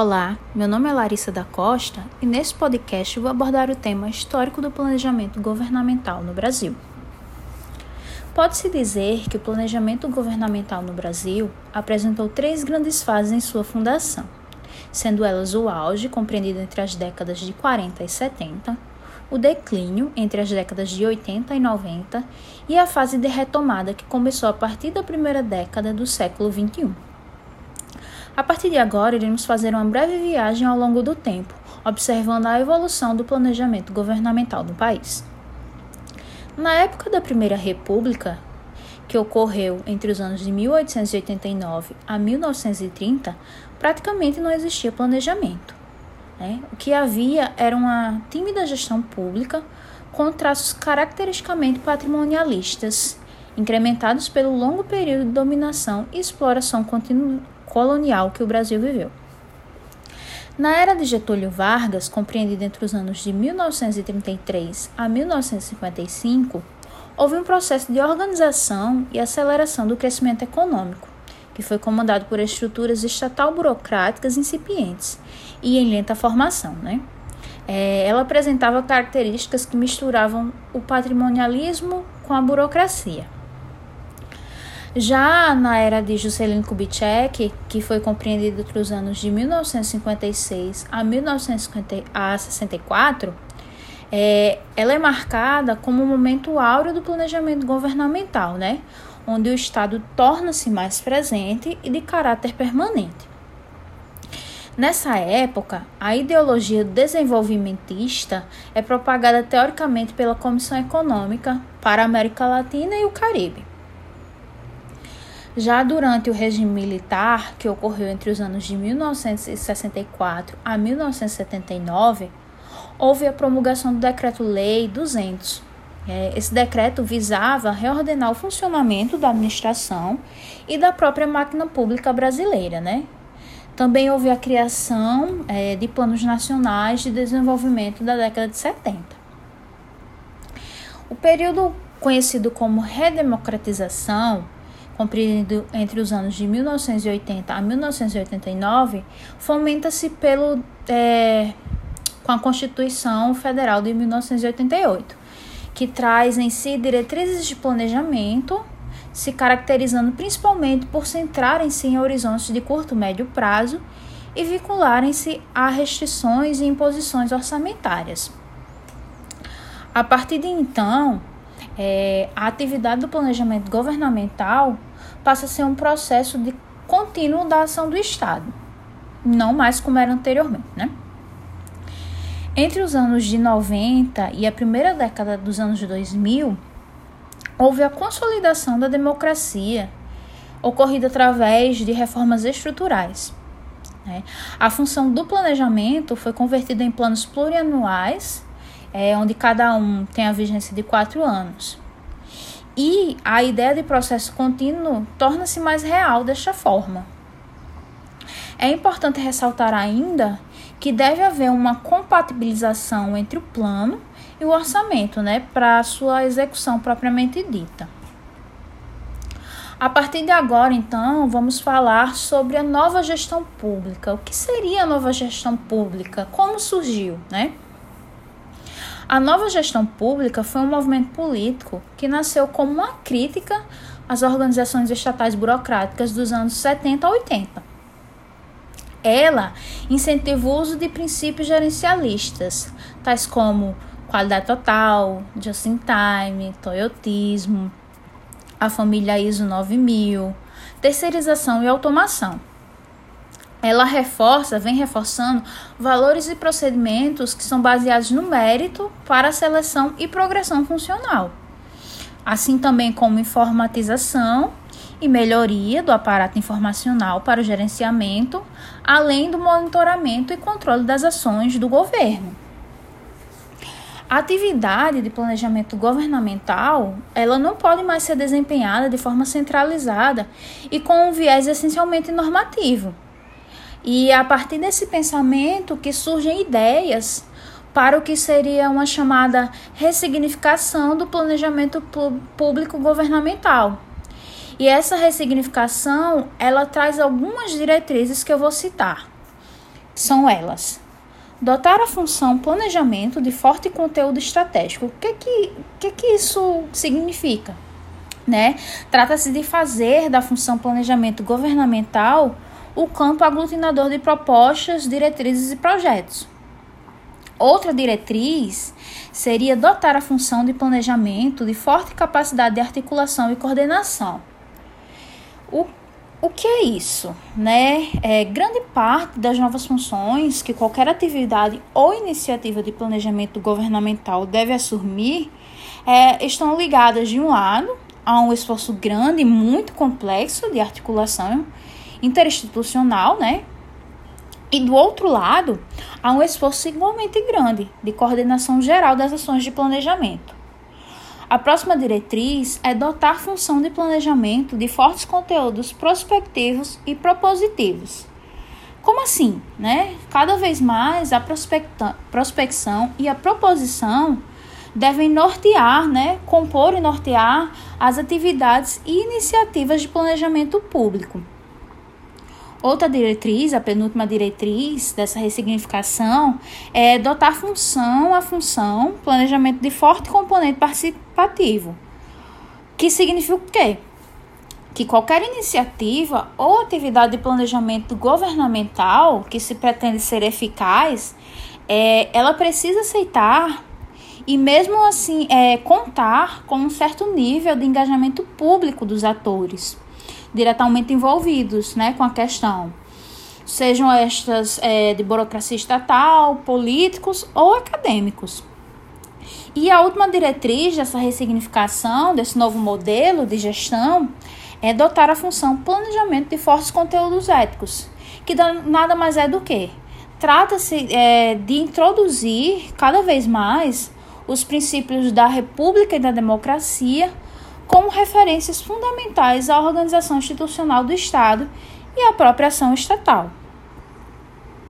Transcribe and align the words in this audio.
Olá, 0.00 0.38
meu 0.54 0.68
nome 0.68 0.88
é 0.88 0.92
Larissa 0.92 1.32
da 1.32 1.42
Costa 1.42 2.04
e 2.22 2.24
nesse 2.24 2.54
podcast 2.54 3.18
vou 3.18 3.28
abordar 3.28 3.68
o 3.68 3.74
tema 3.74 4.08
histórico 4.08 4.62
do 4.62 4.70
planejamento 4.70 5.40
governamental 5.40 6.22
no 6.22 6.32
Brasil. 6.32 6.72
Pode-se 8.32 8.70
dizer 8.70 9.28
que 9.28 9.36
o 9.36 9.40
planejamento 9.40 10.08
governamental 10.08 10.82
no 10.82 10.92
Brasil 10.92 11.50
apresentou 11.74 12.28
três 12.28 12.62
grandes 12.62 13.02
fases 13.02 13.32
em 13.32 13.40
sua 13.40 13.64
fundação, 13.64 14.24
sendo 14.92 15.24
elas 15.24 15.52
o 15.56 15.68
auge, 15.68 16.08
compreendido 16.08 16.60
entre 16.60 16.80
as 16.80 16.94
décadas 16.94 17.40
de 17.40 17.52
40 17.52 18.04
e 18.04 18.08
70, 18.08 18.78
o 19.28 19.36
declínio 19.36 20.12
entre 20.14 20.40
as 20.40 20.48
décadas 20.48 20.90
de 20.90 21.04
80 21.04 21.56
e 21.56 21.58
90 21.58 22.22
e 22.68 22.78
a 22.78 22.86
fase 22.86 23.18
de 23.18 23.26
retomada 23.26 23.92
que 23.92 24.04
começou 24.04 24.48
a 24.48 24.52
partir 24.52 24.92
da 24.92 25.02
primeira 25.02 25.42
década 25.42 25.92
do 25.92 26.06
século 26.06 26.52
21. 26.52 27.07
A 28.38 28.42
partir 28.44 28.70
de 28.70 28.78
agora, 28.78 29.16
iremos 29.16 29.44
fazer 29.44 29.74
uma 29.74 29.84
breve 29.84 30.16
viagem 30.16 30.64
ao 30.64 30.78
longo 30.78 31.02
do 31.02 31.12
tempo, 31.12 31.52
observando 31.84 32.46
a 32.46 32.60
evolução 32.60 33.16
do 33.16 33.24
planejamento 33.24 33.92
governamental 33.92 34.62
no 34.62 34.76
país. 34.76 35.24
Na 36.56 36.72
época 36.72 37.10
da 37.10 37.20
Primeira 37.20 37.56
República, 37.56 38.38
que 39.08 39.18
ocorreu 39.18 39.80
entre 39.88 40.12
os 40.12 40.20
anos 40.20 40.42
de 40.42 40.52
1889 40.52 41.96
a 42.06 42.16
1930, 42.16 43.36
praticamente 43.76 44.38
não 44.38 44.52
existia 44.52 44.92
planejamento. 44.92 45.74
Né? 46.38 46.62
O 46.72 46.76
que 46.76 46.92
havia 46.92 47.50
era 47.56 47.76
uma 47.76 48.22
tímida 48.30 48.64
gestão 48.66 49.02
pública 49.02 49.64
com 50.12 50.30
traços 50.30 50.72
caracteristicamente 50.72 51.80
patrimonialistas, 51.80 53.18
incrementados 53.56 54.28
pelo 54.28 54.56
longo 54.56 54.84
período 54.84 55.24
de 55.24 55.32
dominação 55.32 56.06
e 56.12 56.20
exploração 56.20 56.84
continu 56.84 57.42
colonial 57.68 58.30
que 58.30 58.42
o 58.42 58.46
Brasil 58.46 58.80
viveu. 58.80 59.10
Na 60.58 60.74
era 60.76 60.94
de 60.94 61.04
Getúlio 61.04 61.50
Vargas, 61.50 62.08
compreendida 62.08 62.64
entre 62.64 62.84
os 62.84 62.92
anos 62.92 63.18
de 63.18 63.32
1933 63.32 64.90
a 64.98 65.08
1955, 65.08 66.60
houve 67.16 67.36
um 67.36 67.44
processo 67.44 67.92
de 67.92 68.00
organização 68.00 69.06
e 69.12 69.20
aceleração 69.20 69.86
do 69.86 69.96
crescimento 69.96 70.42
econômico, 70.42 71.06
que 71.54 71.62
foi 71.62 71.78
comandado 71.78 72.24
por 72.24 72.40
estruturas 72.40 73.04
estatal 73.04 73.54
burocráticas 73.54 74.36
incipientes 74.36 75.20
e 75.62 75.78
em 75.78 75.88
lenta 75.88 76.16
formação. 76.16 76.74
Né? 76.82 77.00
É, 77.68 78.08
ela 78.08 78.22
apresentava 78.22 78.82
características 78.82 79.64
que 79.64 79.76
misturavam 79.76 80.52
o 80.72 80.80
patrimonialismo 80.80 82.04
com 82.26 82.34
a 82.34 82.42
burocracia. 82.42 83.37
Já 85.00 85.54
na 85.54 85.78
era 85.78 86.00
de 86.00 86.16
Juscelino 86.16 86.64
Kubitschek, 86.64 87.54
que 87.68 87.80
foi 87.80 88.00
compreendida 88.00 88.62
entre 88.62 88.80
os 88.80 88.90
anos 88.90 89.18
de 89.18 89.30
1956 89.30 90.88
a 90.90 91.04
1964, 91.04 93.32
é, 94.10 94.58
ela 94.76 94.92
é 94.92 94.98
marcada 94.98 95.76
como 95.76 96.02
um 96.02 96.06
momento 96.06 96.58
áureo 96.58 96.92
do 96.92 97.00
planejamento 97.00 97.64
governamental, 97.64 98.54
né? 98.54 98.80
onde 99.24 99.48
o 99.48 99.54
Estado 99.54 100.02
torna-se 100.16 100.68
mais 100.68 101.00
presente 101.00 101.78
e 101.84 101.90
de 101.90 102.00
caráter 102.00 102.52
permanente. 102.54 103.28
Nessa 104.76 105.16
época, 105.16 105.86
a 106.00 106.16
ideologia 106.16 106.82
desenvolvimentista 106.82 108.44
é 108.74 108.82
propagada 108.82 109.44
teoricamente 109.44 110.12
pela 110.12 110.34
Comissão 110.34 110.76
Econômica 110.76 111.60
para 111.80 112.02
a 112.02 112.04
América 112.04 112.44
Latina 112.46 112.96
e 112.96 113.04
o 113.04 113.12
Caribe. 113.12 113.77
Já 115.58 115.82
durante 115.82 116.30
o 116.30 116.32
regime 116.32 116.70
militar, 116.70 117.56
que 117.58 117.68
ocorreu 117.68 118.06
entre 118.06 118.30
os 118.30 118.40
anos 118.40 118.62
de 118.62 118.76
1964 118.76 120.56
a 120.64 120.78
1979, 120.78 122.30
houve 122.96 123.26
a 123.26 123.32
promulgação 123.32 123.92
do 123.92 123.98
Decreto-Lei 123.98 124.86
200. 124.86 125.60
É, 126.08 126.32
esse 126.36 126.54
decreto 126.54 127.02
visava 127.02 127.72
reordenar 127.72 128.30
o 128.30 128.36
funcionamento 128.36 129.18
da 129.18 129.30
administração 129.30 130.20
e 130.68 130.78
da 130.78 130.92
própria 130.92 131.26
máquina 131.26 131.66
pública 131.66 132.12
brasileira, 132.12 132.80
né? 132.80 133.02
Também 133.74 134.08
houve 134.12 134.30
a 134.30 134.36
criação 134.36 135.44
é, 135.48 135.74
de 135.74 135.88
planos 135.88 136.22
nacionais 136.22 137.00
de 137.00 137.10
desenvolvimento 137.10 138.04
da 138.04 138.16
década 138.16 138.46
de 138.46 138.56
70. 138.56 138.96
O 141.10 141.16
período 141.16 141.74
conhecido 141.98 142.48
como 142.48 142.80
redemocratização 142.80 144.44
compreendido 144.98 145.64
entre 145.72 146.00
os 146.00 146.12
anos 146.12 146.34
de 146.34 146.44
1980 146.44 147.54
a 147.54 147.62
1989, 147.62 149.04
fomenta-se 149.38 150.10
pelo 150.10 150.58
é, 150.88 151.52
com 152.24 152.32
a 152.32 152.38
Constituição 152.40 153.32
Federal 153.32 153.80
de 153.80 153.94
1988, 153.94 155.16
que 155.72 155.86
traz 155.86 156.36
em 156.36 156.50
si 156.50 156.76
diretrizes 156.76 157.46
de 157.46 157.54
planejamento, 157.54 158.60
se 159.12 159.32
caracterizando 159.32 160.10
principalmente 160.12 160.84
por 160.86 161.06
centrarem-se 161.06 161.86
em 161.86 161.98
horizontes 162.00 162.52
de 162.52 162.60
curto 162.60 162.94
e 162.94 162.98
médio 162.98 163.26
prazo 163.26 163.80
e 164.34 164.42
vincularem-se 164.42 165.40
a 165.54 165.68
restrições 165.68 166.60
e 166.60 166.64
imposições 166.64 167.30
orçamentárias. 167.30 168.32
A 169.94 170.02
partir 170.02 170.38
de 170.38 170.48
então, 170.48 171.20
é, 171.78 172.28
a 172.34 172.48
atividade 172.48 173.00
do 173.00 173.08
planejamento 173.08 173.70
governamental 173.70 174.76
passa 175.28 175.44
a 175.44 175.48
ser 175.48 175.62
um 175.62 175.74
processo 175.74 176.38
de 176.38 176.54
contínuo 176.86 177.46
da 177.46 177.60
ação 177.60 177.90
do 177.90 177.98
Estado, 177.98 178.46
não 179.22 179.52
mais 179.52 179.78
como 179.78 179.98
era 179.98 180.10
anteriormente, 180.10 180.64
né? 180.74 180.90
Entre 182.56 182.80
os 182.80 182.94
anos 182.94 183.26
de 183.26 183.36
90 183.36 184.30
e 184.32 184.46
a 184.46 184.50
primeira 184.50 184.94
década 184.94 185.36
dos 185.36 185.60
anos 185.60 185.82
2000, 185.82 186.56
houve 187.58 187.82
a 187.82 187.90
consolidação 187.90 188.78
da 188.78 188.88
democracia, 188.88 189.90
ocorrida 190.62 191.08
através 191.08 191.76
de 191.76 191.92
reformas 191.92 192.46
estruturais. 192.46 193.34
Né? 194.06 194.24
A 194.58 194.70
função 194.70 195.12
do 195.12 195.26
planejamento 195.26 196.16
foi 196.16 196.32
convertida 196.32 196.82
em 196.82 196.90
planos 196.90 197.26
plurianuais, 197.26 198.42
é, 198.94 199.14
onde 199.14 199.34
cada 199.34 199.76
um 199.76 200.06
tem 200.06 200.26
a 200.26 200.32
vigência 200.32 200.74
de 200.74 200.82
quatro 200.82 201.22
anos. 201.22 201.78
E 202.80 203.16
a 203.24 203.42
ideia 203.42 203.74
de 203.74 203.82
processo 203.82 204.32
contínuo 204.34 205.04
torna-se 205.18 205.58
mais 205.58 205.82
real 205.82 206.22
desta 206.22 206.54
forma. 206.54 207.04
É 208.56 208.70
importante 208.70 209.18
ressaltar 209.18 209.74
ainda 209.74 210.38
que 210.78 210.92
deve 210.92 211.20
haver 211.20 211.50
uma 211.50 211.74
compatibilização 211.74 213.16
entre 213.16 213.36
o 213.36 213.42
plano 213.42 214.00
e 214.40 214.44
o 214.44 214.50
orçamento, 214.50 215.20
né, 215.20 215.44
para 215.52 215.82
sua 215.82 216.24
execução 216.24 216.78
propriamente 216.78 217.42
dita. 217.42 217.88
A 219.80 219.88
partir 219.88 220.24
de 220.24 220.30
agora, 220.30 220.72
então, 220.72 221.28
vamos 221.28 221.58
falar 221.58 222.14
sobre 222.14 222.56
a 222.56 222.62
nova 222.62 223.02
gestão 223.02 223.42
pública. 223.58 224.14
O 224.14 224.18
que 224.18 224.34
seria 224.34 224.84
a 224.84 224.86
nova 224.86 225.12
gestão 225.12 225.56
pública? 225.56 226.28
Como 226.30 226.60
surgiu, 226.60 227.18
né? 227.28 227.54
A 229.08 229.18
nova 229.18 229.48
gestão 229.48 229.86
pública 229.86 230.44
foi 230.44 230.60
um 230.60 230.66
movimento 230.66 231.08
político 231.14 231.80
que 231.96 232.06
nasceu 232.06 232.46
como 232.46 232.72
uma 232.72 232.88
crítica 233.02 233.64
às 234.06 234.22
organizações 234.22 234.90
estatais 234.90 235.34
burocráticas 235.34 236.12
dos 236.12 236.30
anos 236.30 236.52
70 236.52 237.06
a 237.06 237.10
80. 237.12 237.62
Ela 239.02 239.54
incentiva 239.88 240.46
o 240.46 240.60
uso 240.60 240.76
de 240.76 240.90
princípios 240.90 241.48
gerencialistas, 241.48 242.70
tais 243.02 243.24
como 243.24 243.74
qualidade 244.08 244.44
total, 244.44 245.22
just 245.40 245.64
in 245.64 245.78
time, 245.78 246.54
toyotismo, 246.60 247.72
a 248.60 248.68
família 248.68 249.18
ISO 249.18 249.46
9000, 249.46 250.36
terceirização 250.82 251.62
e 251.62 251.66
automação 251.66 252.38
ela 253.60 253.84
reforça, 253.84 254.58
vem 254.58 254.76
reforçando 254.76 255.42
valores 255.78 256.28
e 256.28 256.34
procedimentos 256.34 257.34
que 257.34 257.42
são 257.42 257.60
baseados 257.60 258.10
no 258.10 258.22
mérito 258.22 258.90
para 259.04 259.28
a 259.28 259.32
seleção 259.32 259.94
e 259.98 260.06
progressão 260.06 260.64
funcional, 260.64 261.32
assim 262.24 262.56
também 262.56 262.92
como 262.92 263.18
informatização 263.18 264.52
e 265.00 265.08
melhoria 265.08 265.82
do 265.82 265.92
aparato 265.92 266.38
informacional 266.38 267.20
para 267.20 267.40
o 267.40 267.44
gerenciamento, 267.44 268.42
além 268.84 269.30
do 269.30 269.38
monitoramento 269.38 270.32
e 270.32 270.36
controle 270.36 270.84
das 270.84 271.02
ações 271.02 271.58
do 271.58 271.68
governo. 271.68 272.36
A 274.10 274.18
atividade 274.18 275.02
de 275.02 275.10
planejamento 275.10 275.76
governamental, 275.76 276.96
ela 277.14 277.38
não 277.38 277.56
pode 277.56 277.82
mais 277.82 278.04
ser 278.04 278.16
desempenhada 278.16 278.88
de 278.88 278.96
forma 278.96 279.26
centralizada 279.26 280.26
e 280.70 280.80
com 280.80 281.10
um 281.10 281.12
viés 281.12 281.46
essencialmente 281.46 282.10
normativo 282.10 282.94
e 283.84 284.12
a 284.12 284.24
partir 284.24 284.58
desse 284.58 284.86
pensamento 284.86 285.76
que 285.76 285.92
surgem 285.92 286.42
ideias 286.42 287.24
para 287.72 287.96
o 287.98 288.02
que 288.02 288.16
seria 288.16 288.68
uma 288.70 288.86
chamada 288.86 289.50
ressignificação 289.74 290.96
do 290.96 291.06
planejamento 291.06 291.82
público 292.36 292.78
governamental. 292.78 293.78
E 294.58 294.66
essa 294.66 294.96
ressignificação, 294.96 296.28
ela 296.38 296.66
traz 296.66 296.98
algumas 296.98 297.52
diretrizes 297.52 298.24
que 298.24 298.32
eu 298.32 298.38
vou 298.38 298.50
citar. 298.50 299.08
são 299.94 300.28
elas: 300.28 300.80
dotar 301.40 301.80
a 301.80 301.86
função 301.86 302.38
planejamento 302.38 303.20
de 303.20 303.30
forte 303.30 303.70
conteúdo 303.70 304.18
estratégico. 304.18 304.86
O 304.86 304.92
que 305.00 305.14
que, 305.14 305.52
que, 305.78 305.90
que 305.92 306.06
isso 306.08 306.64
significa? 306.72 307.54
Né? 308.26 308.56
Trata-se 308.90 309.30
de 309.32 309.42
fazer 309.42 310.10
da 310.10 310.20
função 310.20 310.58
planejamento 310.58 311.22
governamental 311.22 312.36
o 312.78 312.86
campo 312.86 313.24
aglutinador 313.24 313.90
de 313.90 313.98
propostas, 313.98 314.88
diretrizes 314.88 315.50
e 315.50 315.56
projetos. 315.56 316.28
Outra 317.36 317.74
diretriz 317.74 318.72
seria 319.10 319.56
dotar 319.56 319.96
a 319.96 320.00
função 320.00 320.44
de 320.44 320.52
planejamento 320.52 321.44
de 321.44 321.54
forte 321.54 321.92
capacidade 321.96 322.54
de 322.54 322.60
articulação 322.60 323.32
e 323.32 323.36
coordenação. 323.36 324.22
O, 325.50 325.66
o 326.22 326.30
que 326.30 326.46
é 326.46 326.66
isso? 326.66 327.12
Né? 327.36 327.88
É, 328.00 328.22
grande 328.24 328.60
parte 328.72 329.18
das 329.18 329.36
novas 329.40 329.66
funções 329.66 330.40
que 330.40 330.54
qualquer 330.54 330.88
atividade 330.88 331.60
ou 331.74 331.92
iniciativa 331.92 332.62
de 332.62 332.70
planejamento 332.70 333.40
governamental 333.40 334.24
deve 334.24 334.52
assumir 334.52 335.32
é, 335.84 336.24
estão 336.24 336.56
ligadas, 336.56 337.08
de 337.08 337.18
um 337.18 337.26
lado, 337.26 337.76
a 338.06 338.20
um 338.20 338.32
esforço 338.32 338.72
grande 338.72 339.22
e 339.22 339.24
muito 339.24 339.72
complexo 339.72 340.48
de 340.52 340.60
articulação 340.60 341.44
interinstitucional, 342.02 343.18
né? 343.18 343.44
E 344.50 344.60
do 344.60 344.74
outro 344.74 345.08
lado, 345.08 345.60
há 346.02 346.10
um 346.10 346.22
esforço 346.22 346.68
igualmente 346.68 347.20
grande 347.26 347.70
de 347.82 347.92
coordenação 347.92 348.62
geral 348.62 348.96
das 348.96 349.12
ações 349.12 349.44
de 349.44 349.50
planejamento. 349.50 350.34
A 351.28 351.38
próxima 351.38 351.76
diretriz 351.76 352.58
é 352.62 352.74
dotar 352.74 353.10
a 353.10 353.18
função 353.18 353.60
de 353.60 353.68
planejamento 353.68 354.56
de 354.56 354.66
fortes 354.66 355.04
conteúdos 355.04 355.70
prospectivos 355.72 356.80
e 356.86 356.94
propositivos. 356.94 358.06
Como 358.80 359.02
assim? 359.02 359.42
Né? 359.58 359.94
Cada 360.08 360.38
vez 360.38 360.58
mais 360.58 361.12
a 361.12 361.20
prospecção 361.20 362.94
e 362.98 363.06
a 363.06 363.14
proposição 363.14 364.22
devem 364.74 365.10
nortear, 365.10 365.86
né, 365.86 366.18
compor 366.24 366.72
e 366.72 366.80
nortear 366.80 367.52
as 367.78 367.98
atividades 367.98 368.80
e 368.86 369.02
iniciativas 369.04 369.82
de 369.82 369.88
planejamento 369.88 370.60
público. 370.60 371.20
Outra 372.60 372.88
diretriz, 372.88 373.54
a 373.54 373.60
penúltima 373.60 374.04
diretriz 374.04 374.92
dessa 374.92 375.20
ressignificação, 375.20 376.40
é 376.74 376.98
dotar 376.98 377.34
função 377.34 378.12
a 378.12 378.20
função, 378.20 378.94
planejamento 379.04 379.60
de 379.60 379.70
forte 379.70 380.10
componente 380.10 380.58
participativo. 380.58 381.76
Que 382.76 382.90
significa 382.90 383.34
o 383.36 383.40
quê? 383.40 383.78
Que 384.74 384.84
qualquer 384.84 385.22
iniciativa 385.22 386.32
ou 386.36 386.62
atividade 386.62 387.12
de 387.12 387.22
planejamento 387.22 387.94
governamental 387.94 389.24
que 389.30 389.38
se 389.38 389.54
pretende 389.54 390.00
ser 390.00 390.24
eficaz, 390.24 391.14
é, 391.68 392.08
ela 392.12 392.34
precisa 392.34 392.80
aceitar 392.80 393.64
e 394.26 394.36
mesmo 394.36 394.84
assim 394.84 395.28
é, 395.30 395.58
contar 395.58 396.44
com 396.44 396.56
um 396.56 396.70
certo 396.70 397.12
nível 397.12 397.54
de 397.54 397.64
engajamento 397.64 398.24
público 398.36 398.84
dos 398.84 399.04
atores 399.04 399.78
diretamente 400.38 400.92
envolvidos 400.92 401.76
né, 401.76 401.92
com 401.96 402.02
a 402.02 402.10
questão. 402.10 402.72
Sejam 403.44 403.90
estas 403.90 404.58
é, 404.62 404.94
de 404.94 405.02
burocracia 405.02 405.56
estatal, 405.56 406.36
políticos 406.36 407.26
ou 407.34 407.54
acadêmicos. 407.54 408.42
E 409.54 409.70
a 409.70 409.80
última 409.82 410.08
diretriz 410.08 410.76
dessa 410.76 410.98
ressignificação, 410.98 412.14
desse 412.14 412.38
novo 412.38 412.58
modelo 412.58 413.26
de 413.26 413.36
gestão, 413.36 414.08
é 414.62 414.72
dotar 414.72 415.10
a 415.10 415.14
função 415.14 415.56
planejamento 415.56 416.30
de 416.30 416.38
fortes 416.38 416.70
conteúdos 416.70 417.28
éticos, 417.28 417.88
que 418.24 418.34
nada 418.34 418.94
mais 418.94 419.16
é 419.16 419.28
do 419.28 419.40
que 419.40 419.70
trata-se 420.18 420.92
é, 420.92 421.34
de 421.34 421.54
introduzir 421.54 422.72
cada 422.76 423.02
vez 423.02 423.26
mais 423.26 423.90
os 424.26 424.44
princípios 424.44 425.12
da 425.12 425.26
república 425.26 425.96
e 425.96 425.98
da 425.98 426.10
democracia 426.10 427.10
como 427.68 427.90
referências 427.90 428.62
fundamentais 428.62 429.48
à 429.50 429.60
organização 429.60 430.18
institucional 430.18 430.82
do 430.82 430.92
Estado 430.92 431.48
e 431.94 432.00
à 432.00 432.12
própria 432.14 432.48
ação 432.48 432.72
estatal. 432.72 433.30